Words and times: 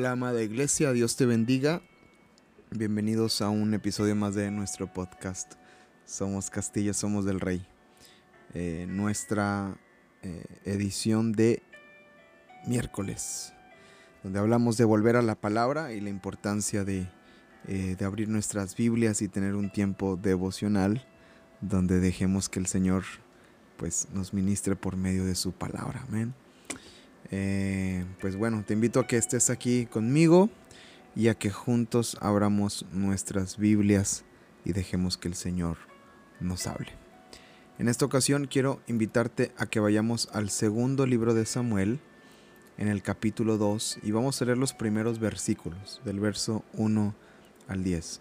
Hola 0.00 0.12
amada 0.12 0.42
iglesia, 0.42 0.92
Dios 0.92 1.16
te 1.16 1.26
bendiga. 1.26 1.82
Bienvenidos 2.70 3.42
a 3.42 3.50
un 3.50 3.74
episodio 3.74 4.16
más 4.16 4.34
de 4.34 4.50
nuestro 4.50 4.90
podcast. 4.90 5.56
Somos 6.06 6.48
Castilla, 6.48 6.94
somos 6.94 7.26
del 7.26 7.38
Rey. 7.38 7.66
Eh, 8.54 8.86
nuestra 8.88 9.76
eh, 10.22 10.42
edición 10.64 11.32
de 11.32 11.62
miércoles, 12.66 13.52
donde 14.22 14.38
hablamos 14.38 14.78
de 14.78 14.86
volver 14.86 15.16
a 15.16 15.22
la 15.22 15.34
palabra 15.34 15.92
y 15.92 16.00
la 16.00 16.08
importancia 16.08 16.82
de, 16.82 17.06
eh, 17.68 17.94
de 17.98 18.04
abrir 18.06 18.30
nuestras 18.30 18.74
Biblias 18.76 19.20
y 19.20 19.28
tener 19.28 19.54
un 19.54 19.70
tiempo 19.70 20.16
devocional 20.16 21.06
donde 21.60 22.00
dejemos 22.00 22.48
que 22.48 22.58
el 22.58 22.66
Señor 22.66 23.04
pues 23.76 24.08
nos 24.14 24.32
ministre 24.32 24.76
por 24.76 24.96
medio 24.96 25.26
de 25.26 25.34
su 25.34 25.52
palabra. 25.52 26.06
Amén. 26.08 26.32
Eh, 27.30 28.04
pues 28.20 28.36
bueno, 28.36 28.64
te 28.66 28.74
invito 28.74 29.00
a 29.00 29.06
que 29.06 29.16
estés 29.16 29.50
aquí 29.50 29.86
conmigo 29.86 30.50
y 31.14 31.28
a 31.28 31.34
que 31.34 31.50
juntos 31.50 32.16
abramos 32.20 32.86
nuestras 32.92 33.56
Biblias 33.56 34.24
y 34.64 34.72
dejemos 34.72 35.16
que 35.16 35.28
el 35.28 35.34
Señor 35.34 35.76
nos 36.40 36.66
hable. 36.66 36.92
En 37.78 37.88
esta 37.88 38.04
ocasión 38.04 38.46
quiero 38.46 38.80
invitarte 38.88 39.52
a 39.56 39.66
que 39.66 39.80
vayamos 39.80 40.28
al 40.32 40.50
segundo 40.50 41.06
libro 41.06 41.32
de 41.32 41.46
Samuel, 41.46 42.00
en 42.76 42.88
el 42.88 43.02
capítulo 43.02 43.58
2, 43.58 44.00
y 44.02 44.10
vamos 44.10 44.40
a 44.40 44.44
leer 44.44 44.58
los 44.58 44.72
primeros 44.72 45.18
versículos, 45.18 46.00
del 46.04 46.20
verso 46.20 46.64
1 46.74 47.14
al 47.68 47.84
10. 47.84 48.20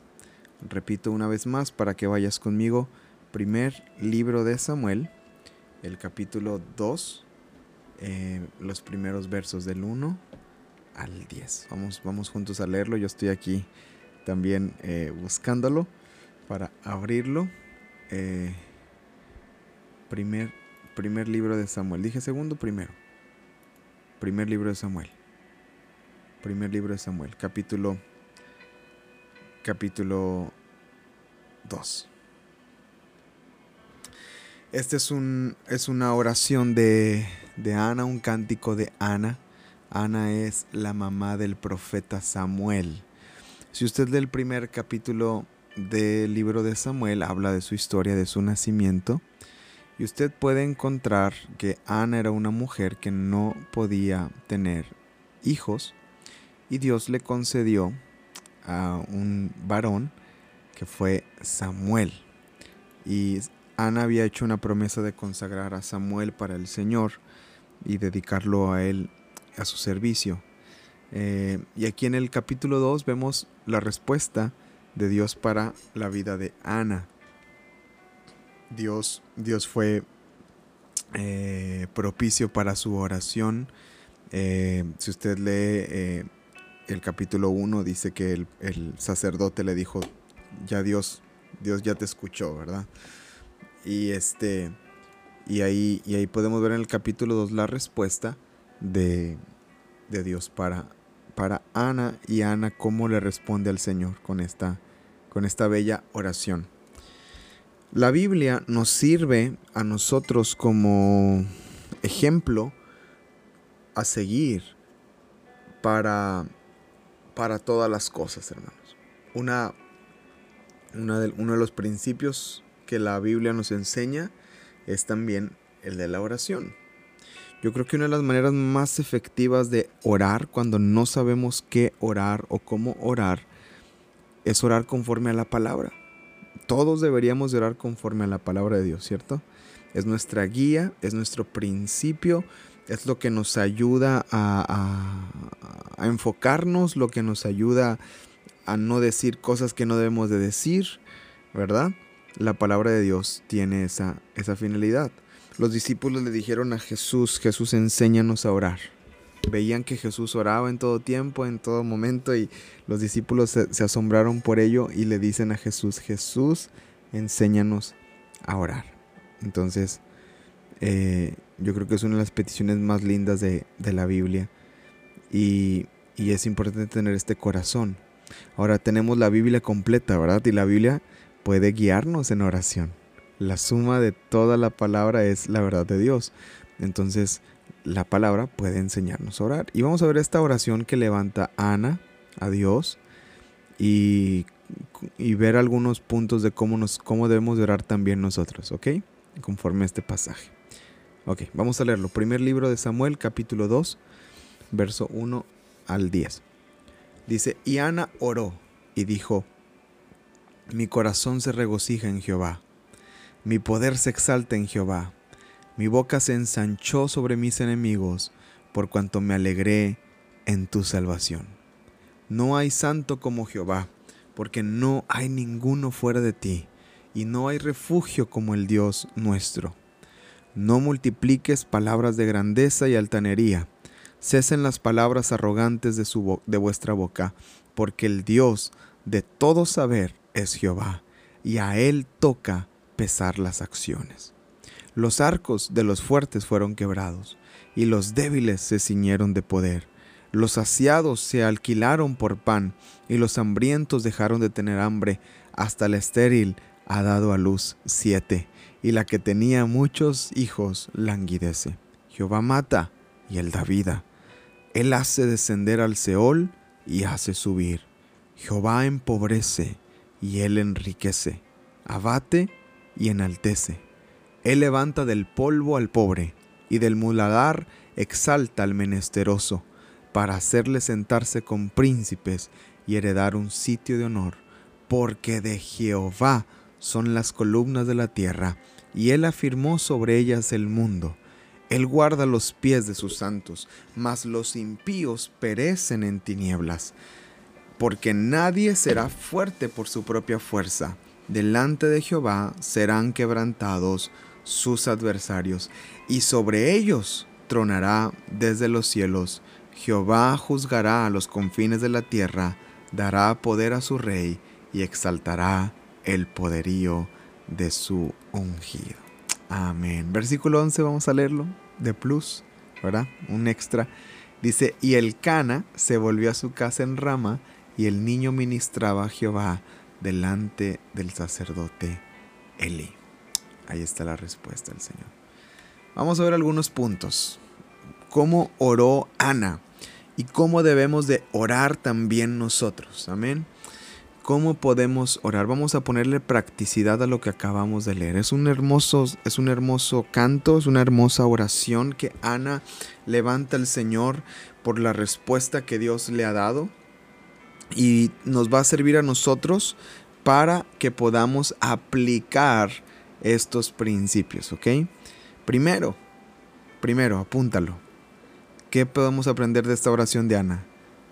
Repito 0.70 1.12
una 1.12 1.28
vez 1.28 1.46
más 1.46 1.72
para 1.72 1.94
que 1.96 2.08
vayas 2.08 2.40
conmigo, 2.40 2.88
primer 3.32 3.84
libro 4.00 4.44
de 4.44 4.58
Samuel, 4.58 5.10
el 5.84 5.98
capítulo 5.98 6.62
2, 6.78 7.26
eh, 8.02 8.46
los 8.60 8.82
primeros 8.82 9.30
versos 9.30 9.66
del 9.66 9.84
1 9.84 10.18
al 10.96 11.28
10. 11.28 11.68
Vamos, 11.70 12.02
vamos 12.04 12.30
juntos 12.30 12.62
a 12.62 12.68
leerlo. 12.68 12.98
Yo 12.98 13.08
estoy 13.08 13.30
aquí 13.30 13.66
también 14.26 14.74
eh, 14.84 15.14
buscándolo 15.16 15.88
para 16.48 16.72
abrirlo. 16.84 17.50
Eh, 18.12 18.54
primer, 20.10 20.52
primer 20.96 21.28
libro 21.28 21.58
de 21.58 21.68
Samuel. 21.68 22.02
Dije 22.02 22.22
segundo, 22.22 22.56
primero. 22.56 22.92
Primer 24.20 24.50
libro 24.50 24.70
de 24.70 24.76
Samuel. 24.76 25.10
Primer 26.42 26.72
libro 26.72 26.94
de 26.94 26.98
Samuel. 26.98 27.36
Capítulo. 27.38 27.98
Capítulo 29.64 30.52
2. 31.70 32.09
Este 34.72 34.98
es, 34.98 35.10
un, 35.10 35.56
es 35.68 35.88
una 35.88 36.14
oración 36.14 36.76
de, 36.76 37.26
de 37.58 37.74
Ana, 37.74 38.06
un 38.06 38.20
cántico 38.20 38.76
de 38.76 38.94
Ana. 39.00 39.40
Ana 39.90 40.32
es 40.32 40.68
la 40.72 40.94
mamá 40.94 41.38
del 41.38 41.56
profeta 41.56 42.22
Samuel. 42.22 43.02
Si 43.72 43.84
usted 43.84 44.10
lee 44.10 44.20
el 44.20 44.28
primer 44.28 44.70
capítulo 44.70 45.48
del 45.76 46.36
libro 46.36 46.62
de 46.62 46.76
Samuel, 46.76 47.24
habla 47.24 47.52
de 47.52 47.62
su 47.62 47.74
historia, 47.74 48.16
de 48.16 48.28
su 48.28 48.44
nacimiento, 48.44 49.22
y 49.98 50.04
usted 50.04 50.32
puede 50.32 50.62
encontrar 50.62 51.34
que 51.58 51.80
Ana 51.88 52.20
era 52.20 52.30
una 52.30 52.52
mujer 52.52 52.98
que 52.98 53.10
no 53.10 53.56
podía 53.72 54.30
tener 54.46 54.86
hijos, 55.44 55.96
y 56.70 56.78
Dios 56.78 57.10
le 57.10 57.22
concedió 57.22 57.92
a 58.68 59.04
un 59.08 59.52
varón 59.66 60.12
que 60.76 60.86
fue 60.86 61.24
Samuel. 61.42 62.14
Y 63.04 63.40
Ana 63.88 64.04
había 64.04 64.26
hecho 64.26 64.44
una 64.44 64.58
promesa 64.58 65.02
de 65.02 65.14
consagrar 65.14 65.74
a 65.74 65.82
Samuel 65.82 66.34
para 66.34 66.56
el 66.56 66.68
Señor 66.68 67.14
y 67.86 67.98
dedicarlo 67.98 68.74
a 68.74 68.84
él, 68.84 69.10
a 69.58 69.64
su 69.64 69.78
servicio. 69.78 70.44
Eh, 71.14 71.60
y 71.78 71.86
aquí 71.86 72.06
en 72.06 72.14
el 72.14 72.30
capítulo 72.30 72.80
2 72.80 73.06
vemos 73.06 73.48
la 73.66 73.80
respuesta 73.80 74.52
de 74.96 75.08
Dios 75.08 75.36
para 75.36 75.74
la 75.94 76.10
vida 76.10 76.38
de 76.38 76.54
Ana. 76.62 77.08
Dios, 78.70 79.24
Dios 79.38 79.66
fue 79.66 80.04
eh, 81.14 81.88
propicio 81.94 82.52
para 82.52 82.76
su 82.76 82.96
oración. 82.96 83.72
Eh, 84.32 84.84
si 84.98 85.10
usted 85.10 85.38
lee 85.38 86.28
el 86.88 87.02
capítulo 87.02 87.50
1, 87.50 87.86
dice 87.86 88.12
que 88.12 88.34
el, 88.34 88.48
el, 88.60 88.94
sacerdote 88.98 89.64
le 89.64 89.74
dijo, 89.74 90.02
ya 90.68 90.84
Dios, 90.84 91.22
Dios 91.62 91.82
ya 91.82 91.96
te 91.96 92.04
escuchó, 92.04 92.58
¿verdad? 92.58 92.86
Y 93.86 94.12
este 94.12 94.72
y 95.50 95.62
ahí, 95.62 96.02
y 96.06 96.14
ahí 96.14 96.28
podemos 96.28 96.62
ver 96.62 96.74
en 96.74 96.80
el 96.80 96.88
capítulo 96.88 97.34
2 97.34 97.52
la 97.52 97.66
respuesta 97.66 98.38
de, 98.80 99.36
de 100.10 100.24
Dios 100.24 100.50
para, 100.50 100.88
para 101.34 101.64
Ana 101.74 102.20
y 102.28 102.44
Ana 102.44 102.70
cómo 102.70 103.08
le 103.08 103.20
responde 103.20 103.72
al 103.72 103.80
Señor 103.80 104.22
con 104.22 104.42
esta, 104.42 104.80
con 105.30 105.46
esta 105.46 105.68
bella 105.68 106.04
oración. 106.14 106.68
La 107.92 108.12
Biblia 108.12 108.64
nos 108.68 108.90
sirve 108.90 109.58
a 109.74 109.84
nosotros 109.84 110.56
como 110.56 111.44
ejemplo 112.04 112.72
a 113.96 114.06
seguir 114.06 114.62
para, 115.82 116.46
para 117.34 117.58
todas 117.58 117.90
las 117.90 118.12
cosas, 118.12 118.52
hermanos. 118.52 118.96
Una, 119.34 119.74
una 120.94 121.20
de, 121.20 121.34
uno 121.38 121.54
de 121.54 121.58
los 121.58 121.72
principios 121.72 122.64
que 122.90 122.98
la 122.98 123.20
Biblia 123.20 123.54
nos 123.54 123.72
enseña 123.72 124.32
es 124.88 125.06
también 125.06 125.52
el 125.84 125.96
de 125.96 126.08
la 126.08 126.22
oración. 126.22 126.74
Yo 127.62 127.72
creo 127.72 127.86
que 127.86 127.98
una 127.98 128.06
de 128.06 128.10
las 128.10 128.24
maneras 128.24 128.52
más 128.52 128.98
efectivas 128.98 129.70
de 129.70 129.92
orar 130.02 130.48
cuando 130.48 130.80
no 130.80 131.06
sabemos 131.06 131.64
qué 131.70 131.94
orar 132.00 132.46
o 132.50 132.58
cómo 132.58 132.98
orar 133.00 133.42
es 134.44 134.64
orar 134.64 134.88
conforme 134.88 135.30
a 135.30 135.34
la 135.34 135.46
palabra. 135.46 135.94
Todos 136.66 137.00
deberíamos 137.00 137.54
orar 137.54 137.76
conforme 137.76 138.24
a 138.24 138.28
la 138.28 138.40
palabra 138.40 138.78
de 138.78 138.86
Dios, 138.86 139.04
¿cierto? 139.06 139.40
Es 139.94 140.08
nuestra 140.08 140.44
guía, 140.46 140.92
es 141.04 141.14
nuestro 141.14 141.44
principio, 141.44 142.44
es 142.88 143.06
lo 143.06 143.20
que 143.20 143.30
nos 143.30 143.56
ayuda 143.58 144.26
a, 144.32 145.30
a, 145.96 146.08
enfocarnos, 146.08 146.96
lo 146.96 147.10
que 147.10 147.22
nos 147.22 147.46
ayuda 147.46 148.00
a 148.66 148.78
no 148.78 149.00
decir 149.00 149.38
cosas 149.38 149.76
que 149.76 149.86
no 149.86 149.96
debemos 149.96 150.32
de 150.32 150.40
decir, 150.40 150.88
¿verdad? 151.54 151.92
La 152.38 152.54
palabra 152.54 152.92
de 152.92 153.02
Dios 153.02 153.44
tiene 153.48 153.84
esa, 153.84 154.22
esa 154.36 154.56
finalidad. 154.56 155.12
Los 155.58 155.74
discípulos 155.74 156.24
le 156.24 156.32
dijeron 156.32 156.72
a 156.74 156.80
Jesús, 156.80 157.40
Jesús 157.40 157.74
enséñanos 157.74 158.46
a 158.46 158.52
orar. 158.52 158.80
Veían 159.52 159.84
que 159.84 159.98
Jesús 159.98 160.36
oraba 160.36 160.70
en 160.70 160.78
todo 160.78 161.00
tiempo, 161.00 161.46
en 161.46 161.60
todo 161.60 161.84
momento, 161.84 162.36
y 162.36 162.50
los 162.88 163.00
discípulos 163.00 163.50
se, 163.50 163.84
asombraron 163.84 164.42
por 164.42 164.60
ello 164.60 164.90
y 164.94 165.06
le 165.06 165.20
dicen 165.20 165.52
a 165.52 165.58
Jesús, 165.58 166.00
Jesús, 166.00 166.70
enséñanos 167.14 167.96
a 168.46 168.58
orar. 168.58 168.86
Entonces, 169.42 170.02
eh, 170.82 171.36
yo 171.58 171.74
creo 171.74 171.88
que 171.88 171.96
es 171.96 172.04
una 172.04 172.16
de 172.16 172.22
las 172.22 172.32
peticiones 172.32 172.78
más 172.78 173.04
lindas 173.04 173.40
de, 173.40 173.66
de 173.80 173.94
la 173.94 174.06
Biblia 174.06 174.50
y, 175.32 175.88
y 176.16 176.32
es 176.32 176.46
importante 176.46 176.88
tener 176.88 177.16
este 177.16 177.36
corazón. 177.36 177.98
Ahora 178.58 178.78
tenemos 178.78 179.18
la 179.18 179.30
Biblia 179.30 179.62
completa, 179.62 180.18
¿verdad? 180.18 180.46
Y 180.46 180.52
la 180.52 180.66
Biblia 180.66 181.02
puede 181.50 181.72
guiarnos 181.72 182.30
en 182.30 182.44
oración. 182.44 182.92
La 183.40 183.58
suma 183.58 184.00
de 184.00 184.12
toda 184.12 184.56
la 184.56 184.70
palabra 184.70 185.26
es 185.26 185.50
la 185.50 185.62
verdad 185.62 185.84
de 185.84 185.98
Dios. 185.98 186.32
Entonces, 186.78 187.42
la 187.84 188.04
palabra 188.04 188.46
puede 188.46 188.78
enseñarnos 188.78 189.42
a 189.42 189.46
orar. 189.46 189.66
Y 189.74 189.82
vamos 189.82 190.04
a 190.04 190.06
ver 190.06 190.18
esta 190.18 190.44
oración 190.44 190.86
que 190.86 190.96
levanta 190.96 191.50
Ana 191.58 192.02
a 192.40 192.52
Dios 192.52 193.00
y, 193.80 194.46
ver 195.18 195.56
algunos 195.56 196.02
puntos 196.02 196.44
de 196.44 196.52
cómo, 196.52 196.78
nos, 196.78 197.00
cómo 197.00 197.28
debemos 197.28 197.58
de 197.58 197.64
orar 197.64 197.82
también 197.82 198.22
nosotros, 198.22 198.72
¿ok? 198.72 198.88
Conforme 199.42 199.86
a 199.86 199.88
este 199.88 200.04
pasaje. 200.04 200.52
Ok, 201.26 201.46
vamos 201.56 201.82
a 201.82 201.86
leerlo. 201.86 202.10
Primer 202.10 202.42
libro 202.42 202.70
de 202.70 202.78
Samuel, 202.78 203.18
capítulo 203.18 203.68
2, 203.68 203.98
verso 204.70 205.08
1 205.12 205.44
al 205.88 206.12
10. 206.12 206.44
Dice, 207.26 207.58
y 207.66 207.80
Ana 207.80 208.10
oró 208.20 208.54
y 208.94 209.06
dijo, 209.06 209.46
mi 210.74 210.88
corazón 210.88 211.42
se 211.42 211.52
regocija 211.52 212.08
en 212.08 212.22
Jehová. 212.22 212.62
Mi 213.44 213.60
poder 213.60 213.98
se 213.98 214.10
exalta 214.10 214.56
en 214.56 214.68
Jehová. 214.68 215.14
Mi 215.78 215.88
boca 215.88 216.20
se 216.20 216.34
ensanchó 216.34 217.08
sobre 217.08 217.38
mis 217.38 217.60
enemigos, 217.62 218.32
por 218.74 218.90
cuanto 218.90 219.22
me 219.22 219.34
alegré 219.34 219.98
en 220.46 220.68
tu 220.68 220.84
salvación. 220.84 221.48
No 222.28 222.58
hay 222.58 222.70
santo 222.70 223.20
como 223.20 223.46
Jehová, 223.46 223.88
porque 224.36 224.62
no 224.62 225.06
hay 225.08 225.30
ninguno 225.30 225.92
fuera 225.92 226.22
de 226.22 226.34
ti, 226.34 226.68
y 227.14 227.26
no 227.26 227.48
hay 227.48 227.58
refugio 227.58 228.30
como 228.30 228.54
el 228.54 228.68
Dios 228.68 229.08
nuestro. 229.16 229.74
No 230.54 230.80
multipliques 230.80 231.66
palabras 231.66 232.18
de 232.18 232.26
grandeza 232.26 232.88
y 232.88 232.96
altanería. 232.96 233.68
Cesen 234.20 234.64
las 234.64 234.80
palabras 234.80 235.32
arrogantes 235.32 235.96
de, 235.96 236.06
su 236.06 236.42
de 236.46 236.58
vuestra 236.58 236.94
boca, 236.94 237.34
porque 237.74 238.06
el 238.06 238.24
Dios 238.24 238.72
de 239.06 239.22
todo 239.22 239.66
saber 239.66 240.19
es 240.34 240.56
Jehová, 240.56 241.04
y 241.44 241.58
a 241.58 241.78
él 241.78 242.06
toca 242.20 242.68
pesar 242.96 243.40
las 243.40 243.62
acciones. 243.62 244.34
Los 244.96 245.22
arcos 245.22 245.74
de 245.74 245.84
los 245.84 246.02
fuertes 246.02 246.46
fueron 246.46 246.76
quebrados, 246.76 247.38
y 247.76 247.86
los 247.86 248.16
débiles 248.16 248.62
se 248.62 248.80
ciñeron 248.80 249.34
de 249.34 249.42
poder. 249.42 249.88
Los 250.32 250.54
saciados 250.54 251.22
se 251.22 251.44
alquilaron 251.44 252.16
por 252.16 252.38
pan, 252.38 252.74
y 253.08 253.18
los 253.18 253.38
hambrientos 253.38 254.04
dejaron 254.04 254.42
de 254.42 254.50
tener 254.50 254.80
hambre, 254.80 255.20
hasta 255.54 255.88
la 255.88 255.98
estéril 255.98 256.56
ha 256.86 257.04
dado 257.04 257.34
a 257.34 257.38
luz 257.38 257.78
siete, 257.86 258.48
y 258.82 258.92
la 258.92 259.06
que 259.06 259.20
tenía 259.20 259.66
muchos 259.66 260.32
hijos 260.36 260.90
languidece. 260.94 261.78
Jehová 262.10 262.42
mata, 262.42 262.92
y 263.30 263.38
él 263.38 263.52
da 263.52 263.64
vida. 263.64 264.04
Él 264.74 264.94
hace 264.94 265.26
descender 265.26 265.82
al 265.82 265.96
Seol 265.96 266.52
y 266.86 267.04
hace 267.04 267.34
subir. 267.34 267.82
Jehová 268.36 268.86
empobrece, 268.86 269.78
y 270.22 270.42
él 270.42 270.58
enriquece. 270.58 271.42
Abate 271.86 272.50
y 272.98 273.10
enaltece. 273.10 273.80
Él 274.44 274.60
levanta 274.60 275.06
del 275.06 275.26
polvo 275.26 275.78
al 275.78 275.90
pobre, 275.90 276.34
y 276.70 276.78
del 276.78 276.96
muladar 276.96 277.68
exalta 277.96 278.64
al 278.64 278.74
menesteroso, 278.74 279.64
para 280.14 280.36
hacerle 280.36 280.82
sentarse 280.82 281.42
con 281.42 281.70
príncipes 281.70 282.50
y 282.88 282.96
heredar 282.96 283.36
un 283.36 283.52
sitio 283.52 283.98
de 283.98 284.06
honor, 284.06 284.38
porque 284.88 285.42
de 285.42 285.60
Jehová 285.60 286.46
son 286.80 287.14
las 287.14 287.34
columnas 287.34 287.88
de 287.88 287.96
la 287.96 288.08
tierra, 288.08 288.58
y 288.94 289.12
él 289.12 289.26
afirmó 289.26 289.78
sobre 289.80 290.18
ellas 290.18 290.54
el 290.54 290.68
mundo. 290.68 291.16
Él 291.70 291.86
guarda 291.86 292.26
los 292.26 292.54
pies 292.54 292.88
de 292.88 292.96
sus 292.96 293.18
santos, 293.18 293.68
mas 293.96 294.26
los 294.26 294.56
impíos 294.56 295.32
perecen 295.40 296.04
en 296.04 296.20
tinieblas, 296.20 296.96
porque 297.80 298.14
nadie 298.14 298.76
será 298.76 299.10
fuerte 299.10 299.70
por 299.70 299.88
su 299.88 300.04
propia 300.04 300.38
fuerza. 300.38 300.98
Delante 301.28 301.88
de 301.88 302.02
Jehová 302.02 302.54
serán 302.60 303.14
quebrantados 303.14 304.12
sus 304.44 304.88
adversarios, 304.88 305.72
y 306.08 306.22
sobre 306.22 306.74
ellos 306.74 307.28
tronará 307.48 308.12
desde 308.32 308.68
los 308.68 308.86
cielos. 308.86 309.42
Jehová 309.74 310.36
juzgará 310.38 311.06
a 311.06 311.10
los 311.10 311.28
confines 311.28 311.82
de 311.82 311.90
la 311.90 312.02
tierra, 312.02 312.58
dará 312.92 313.42
poder 313.42 313.74
a 313.74 313.82
su 313.82 313.98
rey 313.98 314.40
y 314.74 314.82
exaltará 314.82 315.74
el 316.04 316.28
poderío 316.28 317.08
de 317.48 317.72
su 317.72 318.14
ungido. 318.32 318.98
Amén. 319.48 320.12
Versículo 320.12 320.62
11, 320.62 320.82
vamos 320.84 321.08
a 321.08 321.14
leerlo 321.14 321.48
de 321.80 321.94
plus, 321.94 322.44
¿verdad? 322.84 323.08
Un 323.30 323.48
extra. 323.48 323.88
Dice, 324.42 324.76
y 324.82 324.96
el 324.96 325.18
Cana 325.18 325.66
se 325.76 325.98
volvió 325.98 326.30
a 326.32 326.36
su 326.36 326.52
casa 326.52 326.84
en 326.84 326.98
Rama, 326.98 327.40
y 327.80 327.86
el 327.86 328.04
niño 328.04 328.34
ministraba 328.34 329.06
a 329.06 329.10
Jehová 329.10 329.62
delante 330.02 330.82
del 330.94 331.12
sacerdote 331.12 332.02
Eli. 332.58 332.92
Ahí 333.70 333.82
está 333.82 334.04
la 334.04 334.18
respuesta 334.18 334.74
del 334.74 334.82
Señor. 334.82 335.06
Vamos 335.96 336.20
a 336.20 336.26
ver 336.26 336.34
algunos 336.34 336.70
puntos. 336.70 337.40
¿Cómo 338.10 338.52
oró 338.58 339.08
Ana? 339.18 339.62
Y 340.18 340.26
cómo 340.26 340.62
debemos 340.62 341.08
de 341.08 341.24
orar 341.32 341.78
también 341.78 342.38
nosotros. 342.38 343.08
Amén. 343.08 343.46
¿Cómo 344.24 344.56
podemos 344.56 345.22
orar? 345.24 345.48
Vamos 345.48 345.74
a 345.74 345.80
ponerle 345.80 346.20
practicidad 346.20 347.02
a 347.02 347.08
lo 347.08 347.22
que 347.22 347.30
acabamos 347.30 347.86
de 347.86 347.96
leer. 347.96 348.18
Es 348.18 348.34
un 348.34 348.48
hermoso, 348.48 349.06
es 349.24 349.40
un 349.40 349.48
hermoso 349.48 350.06
canto, 350.12 350.58
es 350.58 350.66
una 350.66 350.82
hermosa 350.82 351.26
oración 351.26 351.94
que 351.94 352.12
Ana 352.22 352.62
levanta 353.06 353.56
al 353.56 353.68
Señor 353.68 354.22
por 354.64 354.80
la 354.80 354.92
respuesta 354.92 355.66
que 355.66 355.80
Dios 355.80 356.10
le 356.10 356.26
ha 356.26 356.34
dado 356.34 356.68
y 357.76 358.12
nos 358.26 358.50
va 358.50 358.60
a 358.60 358.64
servir 358.64 358.98
a 358.98 359.02
nosotros 359.02 359.76
para 360.24 360.66
que 360.78 360.92
podamos 360.92 361.56
aplicar 361.60 362.72
estos 363.22 363.72
principios, 363.72 364.52
¿ok? 364.54 364.68
Primero, 365.46 365.96
primero, 366.82 367.20
apúntalo. 367.20 367.78
¿Qué 368.70 368.86
podemos 368.86 369.28
aprender 369.28 369.66
de 369.66 369.74
esta 369.74 369.92
oración 369.92 370.28
de 370.28 370.38
Ana 370.38 370.66